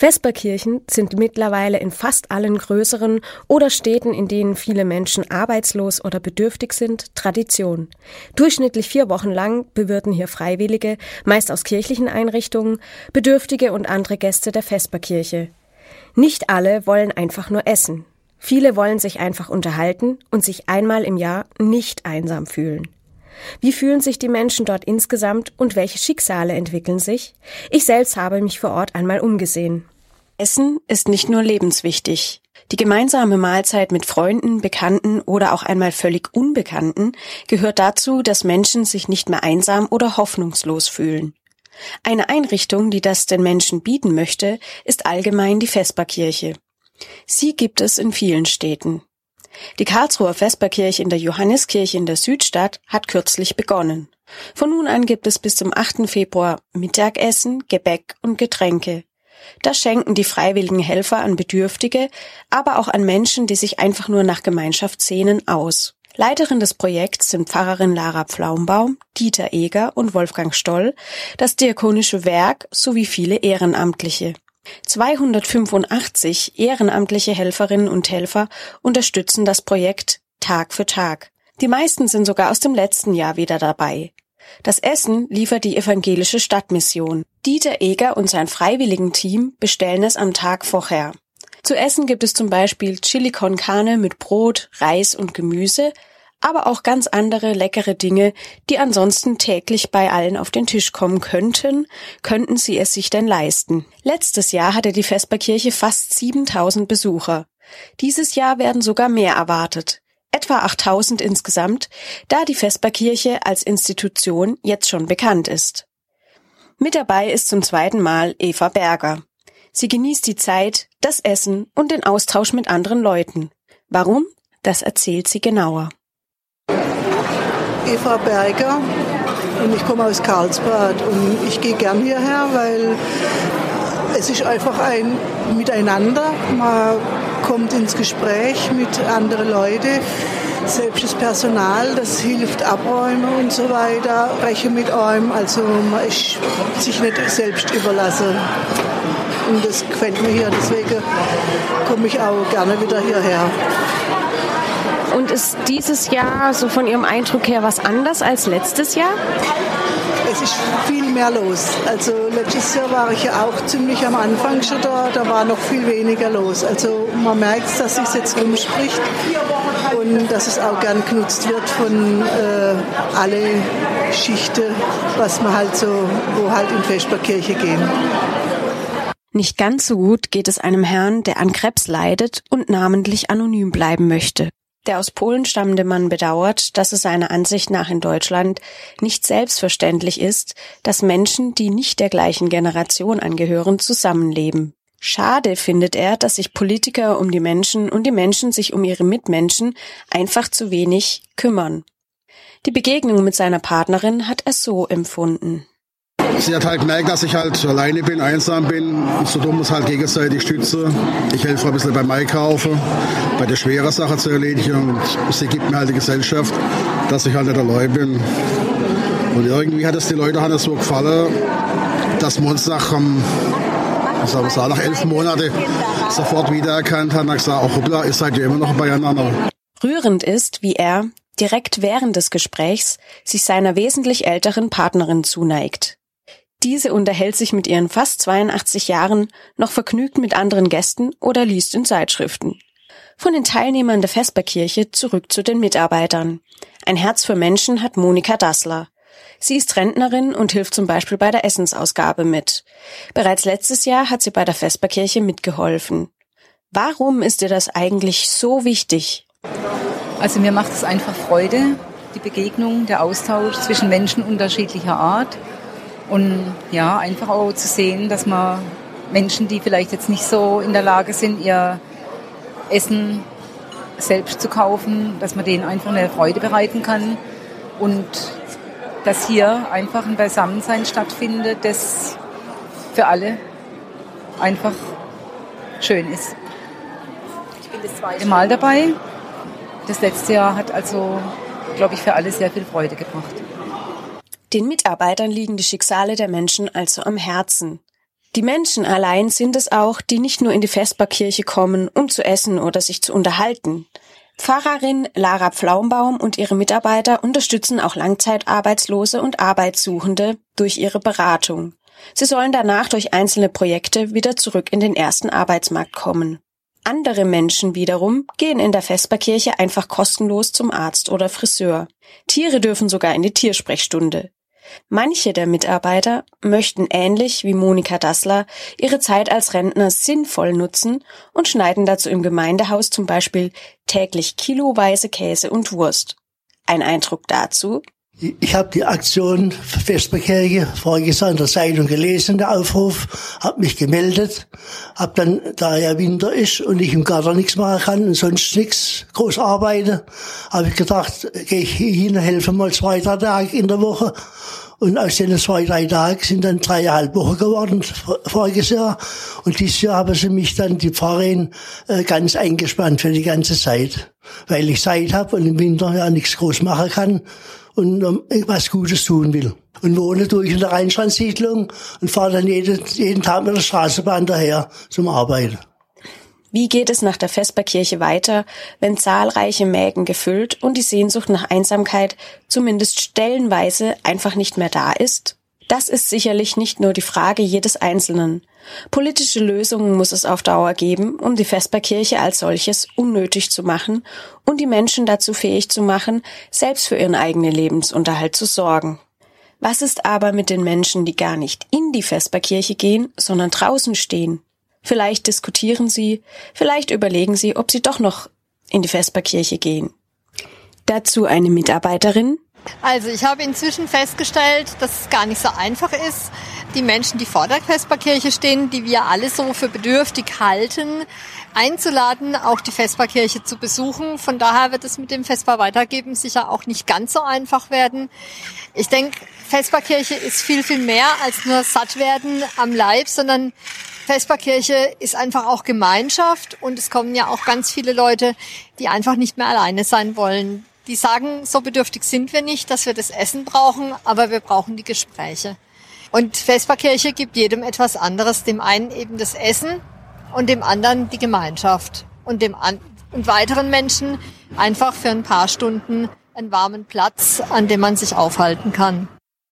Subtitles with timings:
[0.00, 6.20] Vesperkirchen sind mittlerweile in fast allen größeren oder Städten, in denen viele Menschen arbeitslos oder
[6.20, 7.88] bedürftig sind, Tradition.
[8.34, 12.80] Durchschnittlich vier Wochen lang bewirten hier Freiwillige, meist aus kirchlichen Einrichtungen,
[13.12, 15.48] Bedürftige und andere Gäste der Vesperkirche.
[16.14, 18.06] Nicht alle wollen einfach nur essen.
[18.38, 22.88] Viele wollen sich einfach unterhalten und sich einmal im Jahr nicht einsam fühlen.
[23.60, 27.34] Wie fühlen sich die Menschen dort insgesamt und welche Schicksale entwickeln sich?
[27.70, 29.84] Ich selbst habe mich vor Ort einmal umgesehen.
[30.40, 32.40] Essen ist nicht nur lebenswichtig.
[32.72, 37.12] Die gemeinsame Mahlzeit mit Freunden, Bekannten oder auch einmal völlig Unbekannten
[37.46, 41.34] gehört dazu, dass Menschen sich nicht mehr einsam oder hoffnungslos fühlen.
[42.04, 46.54] Eine Einrichtung, die das den Menschen bieten möchte, ist allgemein die Vesperkirche.
[47.26, 49.02] Sie gibt es in vielen Städten.
[49.78, 54.08] Die Karlsruher Vesperkirche in der Johanniskirche in der Südstadt hat kürzlich begonnen.
[54.54, 56.08] Von nun an gibt es bis zum 8.
[56.08, 59.04] Februar Mittagessen, Gebäck und Getränke.
[59.62, 62.08] Das schenken die freiwilligen Helfer an Bedürftige,
[62.50, 65.94] aber auch an Menschen, die sich einfach nur nach Gemeinschaft sehnen, aus.
[66.16, 70.94] Leiterin des Projekts sind Pfarrerin Lara Pflaumbaum, Dieter Eger und Wolfgang Stoll,
[71.38, 74.34] das Diakonische Werk sowie viele Ehrenamtliche.
[74.86, 78.48] 285 ehrenamtliche Helferinnen und Helfer
[78.82, 81.30] unterstützen das Projekt Tag für Tag.
[81.60, 84.12] Die meisten sind sogar aus dem letzten Jahr wieder dabei.
[84.62, 87.24] Das Essen liefert die evangelische Stadtmission.
[87.46, 91.12] Dieter Eger und sein Freiwilligenteam bestellen es am Tag vorher.
[91.62, 95.92] Zu essen gibt es zum Beispiel Chili con Carne mit Brot, Reis und Gemüse,
[96.40, 98.32] aber auch ganz andere leckere Dinge,
[98.70, 101.86] die ansonsten täglich bei allen auf den Tisch kommen könnten,
[102.22, 103.84] könnten sie es sich denn leisten.
[104.02, 107.46] Letztes Jahr hatte die Vesperkirche fast 7000 Besucher.
[108.00, 109.99] Dieses Jahr werden sogar mehr erwartet.
[110.32, 111.88] Etwa 8000 insgesamt,
[112.28, 115.86] da die Vesperkirche als Institution jetzt schon bekannt ist.
[116.78, 119.22] Mit dabei ist zum zweiten Mal Eva Berger.
[119.72, 123.50] Sie genießt die Zeit, das Essen und den Austausch mit anderen Leuten.
[123.88, 124.24] Warum?
[124.62, 125.88] Das erzählt sie genauer.
[127.86, 128.80] Eva Berger
[129.62, 132.96] und ich komme aus Karlsbad und ich gehe gern hierher, weil
[134.16, 135.16] es ist einfach ein
[135.56, 136.32] Miteinander.
[136.56, 136.96] Man
[137.50, 139.98] kommt ins Gespräch mit anderen Leuten.
[140.66, 145.32] Selbst das Personal, das hilft abräumen und so weiter, breche mit einem.
[145.32, 146.38] Also man ist
[146.78, 148.36] sich nicht selbst überlassen.
[149.48, 151.02] Und das gefällt mir hier, deswegen
[151.88, 153.50] komme ich auch gerne wieder hierher.
[155.16, 159.12] Und ist dieses Jahr so von Ihrem Eindruck her was anders als letztes Jahr?
[160.30, 160.54] Es ist
[160.86, 161.66] viel mehr los.
[161.86, 165.58] Also letztes Jahr war ich ja auch ziemlich am Anfang schon da, da war noch
[165.58, 166.62] viel weniger los.
[166.62, 169.00] Also man merkt, dass es jetzt rumspricht
[170.00, 172.74] und dass es auch gern genutzt wird von äh,
[173.16, 173.40] alle
[174.12, 174.74] Schichten,
[175.16, 175.88] was man halt so,
[176.36, 177.80] wo halt in Vesperkirche gehen.
[179.32, 183.70] Nicht ganz so gut geht es einem Herrn, der an Krebs leidet und namentlich anonym
[183.70, 184.50] bleiben möchte.
[184.86, 188.60] Der aus Polen stammende Mann bedauert, dass es seiner Ansicht nach in Deutschland
[189.00, 194.74] nicht selbstverständlich ist, dass Menschen, die nicht der gleichen Generation angehören, zusammenleben.
[194.98, 199.04] Schade findet er, dass sich Politiker um die Menschen und die Menschen sich um ihre
[199.04, 199.74] Mitmenschen
[200.10, 201.84] einfach zu wenig kümmern.
[202.66, 205.66] Die Begegnung mit seiner Partnerin hat er so empfunden.
[206.38, 209.02] Sie hat halt gemerkt, dass ich halt alleine bin, einsam bin.
[209.24, 210.90] So dumm ist halt gegenseitig stütze.
[211.34, 212.80] Ich helfe ein bisschen beim Einkaufen,
[213.38, 214.90] bei der schweren Sache zu erledigen.
[215.26, 216.54] Und sie gibt mir halt die Gesellschaft,
[217.08, 218.20] dass ich halt nicht allein bin.
[219.34, 221.32] Und irgendwie hat es die Leute hat es so gefallen,
[222.18, 223.22] dass wir uns nach, ähm,
[224.26, 225.50] sagen, nach elf Monaten
[226.10, 229.30] sofort wiedererkannt haben und gesagt, auch hoppla, ihr seid ja immer noch beieinander.
[229.82, 231.06] Rührend ist, wie er,
[231.38, 235.96] direkt während des Gesprächs, sich seiner wesentlich älteren Partnerin zuneigt.
[236.62, 241.74] Diese unterhält sich mit ihren fast 82 Jahren noch vergnügt mit anderen Gästen oder liest
[241.74, 242.58] in Zeitschriften.
[243.16, 246.40] Von den Teilnehmern der Vesperkirche zurück zu den Mitarbeitern.
[246.84, 248.88] Ein Herz für Menschen hat Monika Dassler.
[249.38, 252.64] Sie ist Rentnerin und hilft zum Beispiel bei der Essensausgabe mit.
[253.14, 256.10] Bereits letztes Jahr hat sie bei der Vesperkirche mitgeholfen.
[256.70, 259.26] Warum ist dir das eigentlich so wichtig?
[260.20, 261.76] Also mir macht es einfach Freude,
[262.14, 265.38] die Begegnung, der Austausch zwischen Menschen unterschiedlicher Art
[266.10, 268.58] und ja, einfach auch zu sehen, dass man
[269.12, 271.80] Menschen, die vielleicht jetzt nicht so in der Lage sind, ihr
[272.68, 273.22] Essen
[273.98, 277.16] selbst zu kaufen, dass man denen einfach eine Freude bereiten kann
[277.78, 278.06] und
[279.04, 282.16] dass hier einfach ein Beisammensein stattfindet, das
[282.94, 283.38] für alle
[284.40, 284.72] einfach
[285.80, 286.34] schön ist.
[287.62, 288.88] Ich bin das zweite Mal dabei.
[289.86, 291.18] Das letzte Jahr hat also,
[291.76, 293.34] glaube ich, für alle sehr viel Freude gebracht.
[294.52, 297.80] Den Mitarbeitern liegen die Schicksale der Menschen also am Herzen.
[298.36, 302.24] Die Menschen allein sind es auch, die nicht nur in die Vesperkirche kommen, um zu
[302.24, 303.86] essen oder sich zu unterhalten.
[304.38, 311.74] Pfarrerin Lara Pflaumbaum und ihre Mitarbeiter unterstützen auch Langzeitarbeitslose und Arbeitssuchende durch ihre Beratung.
[312.14, 316.38] Sie sollen danach durch einzelne Projekte wieder zurück in den ersten Arbeitsmarkt kommen.
[316.82, 321.88] Andere Menschen wiederum gehen in der Vesperkirche einfach kostenlos zum Arzt oder Friseur.
[322.26, 324.30] Tiere dürfen sogar in die Tiersprechstunde.
[324.88, 328.46] Manche der Mitarbeiter möchten ähnlich wie Monika Dassler
[328.78, 333.52] ihre Zeit als Rentner sinnvoll nutzen und schneiden dazu im Gemeindehaus zum Beispiel
[333.86, 336.16] täglich kiloweise Käse und Wurst.
[336.66, 337.82] Ein Eindruck dazu?
[338.22, 343.76] Ich habe die Aktion Vesperkirche voriges Jahr in der Zeitung gelesen, der Aufruf, habe mich
[343.76, 344.46] gemeldet,
[344.94, 348.54] habe dann, da ja Winter ist und ich im Garten nichts machen kann und sonst
[348.56, 350.04] nichts groß arbeite,
[350.50, 354.12] habe ich gedacht, gehe ich hin, helfe mal zwei, drei Tage in der Woche
[354.80, 357.82] und aus den zwei, drei Tagen sind dann dreieinhalb Wochen geworden,
[358.26, 358.98] voriges Jahr.
[359.44, 361.50] Und dieses Jahr haben sie mich dann, die Pfarrerin,
[361.86, 364.12] äh, ganz eingespannt für die ganze Zeit.
[364.46, 367.20] Weil ich Zeit habe und im Winter ja nichts groß machen kann
[367.74, 369.54] und um, was Gutes tun will.
[369.82, 374.26] Und wohne durch in der Rheinstrandsiedlung und fahre dann jeden, jeden Tag mit der Straßenbahn
[374.26, 375.58] daher zum Arbeiten.
[376.52, 378.44] Wie geht es nach der Vesperkirche weiter,
[378.80, 382.16] wenn zahlreiche Mägen gefüllt und die Sehnsucht nach Einsamkeit
[382.48, 385.39] zumindest stellenweise einfach nicht mehr da ist?
[385.70, 388.42] Das ist sicherlich nicht nur die Frage jedes Einzelnen.
[388.90, 394.04] Politische Lösungen muss es auf Dauer geben, um die Vesperkirche als solches unnötig zu machen
[394.44, 398.98] und die Menschen dazu fähig zu machen, selbst für ihren eigenen Lebensunterhalt zu sorgen.
[399.60, 403.94] Was ist aber mit den Menschen, die gar nicht in die Vesperkirche gehen, sondern draußen
[403.94, 404.42] stehen?
[404.82, 408.28] Vielleicht diskutieren sie, vielleicht überlegen sie, ob sie doch noch
[408.70, 409.94] in die Vesperkirche gehen.
[410.86, 412.40] Dazu eine Mitarbeiterin.
[412.82, 416.30] Also ich habe inzwischen festgestellt, dass es gar nicht so einfach ist,
[416.74, 421.04] die Menschen, die vor der Vesperkirche stehen, die wir alle so für bedürftig halten,
[421.54, 424.18] einzuladen, auch die Vesperkirche zu besuchen.
[424.18, 428.08] Von daher wird es mit dem Vesper weitergeben sicher auch nicht ganz so einfach werden.
[428.74, 429.18] Ich denke,
[429.48, 433.52] Vesperkirche ist viel, viel mehr als nur satt werden am Leib, sondern
[434.06, 438.34] Vesperkirche ist einfach auch Gemeinschaft und es kommen ja auch ganz viele Leute,
[438.78, 440.66] die einfach nicht mehr alleine sein wollen.
[440.90, 444.76] Die sagen, so bedürftig sind wir nicht, dass wir das Essen brauchen, aber wir brauchen
[444.76, 445.56] die Gespräche.
[446.10, 449.80] Und Vesperkirche gibt jedem etwas anderes, dem einen eben das Essen
[450.34, 452.80] und dem anderen die Gemeinschaft und dem an
[453.12, 454.18] und weiteren Menschen
[454.56, 459.06] einfach für ein paar Stunden einen warmen Platz, an dem man sich aufhalten kann.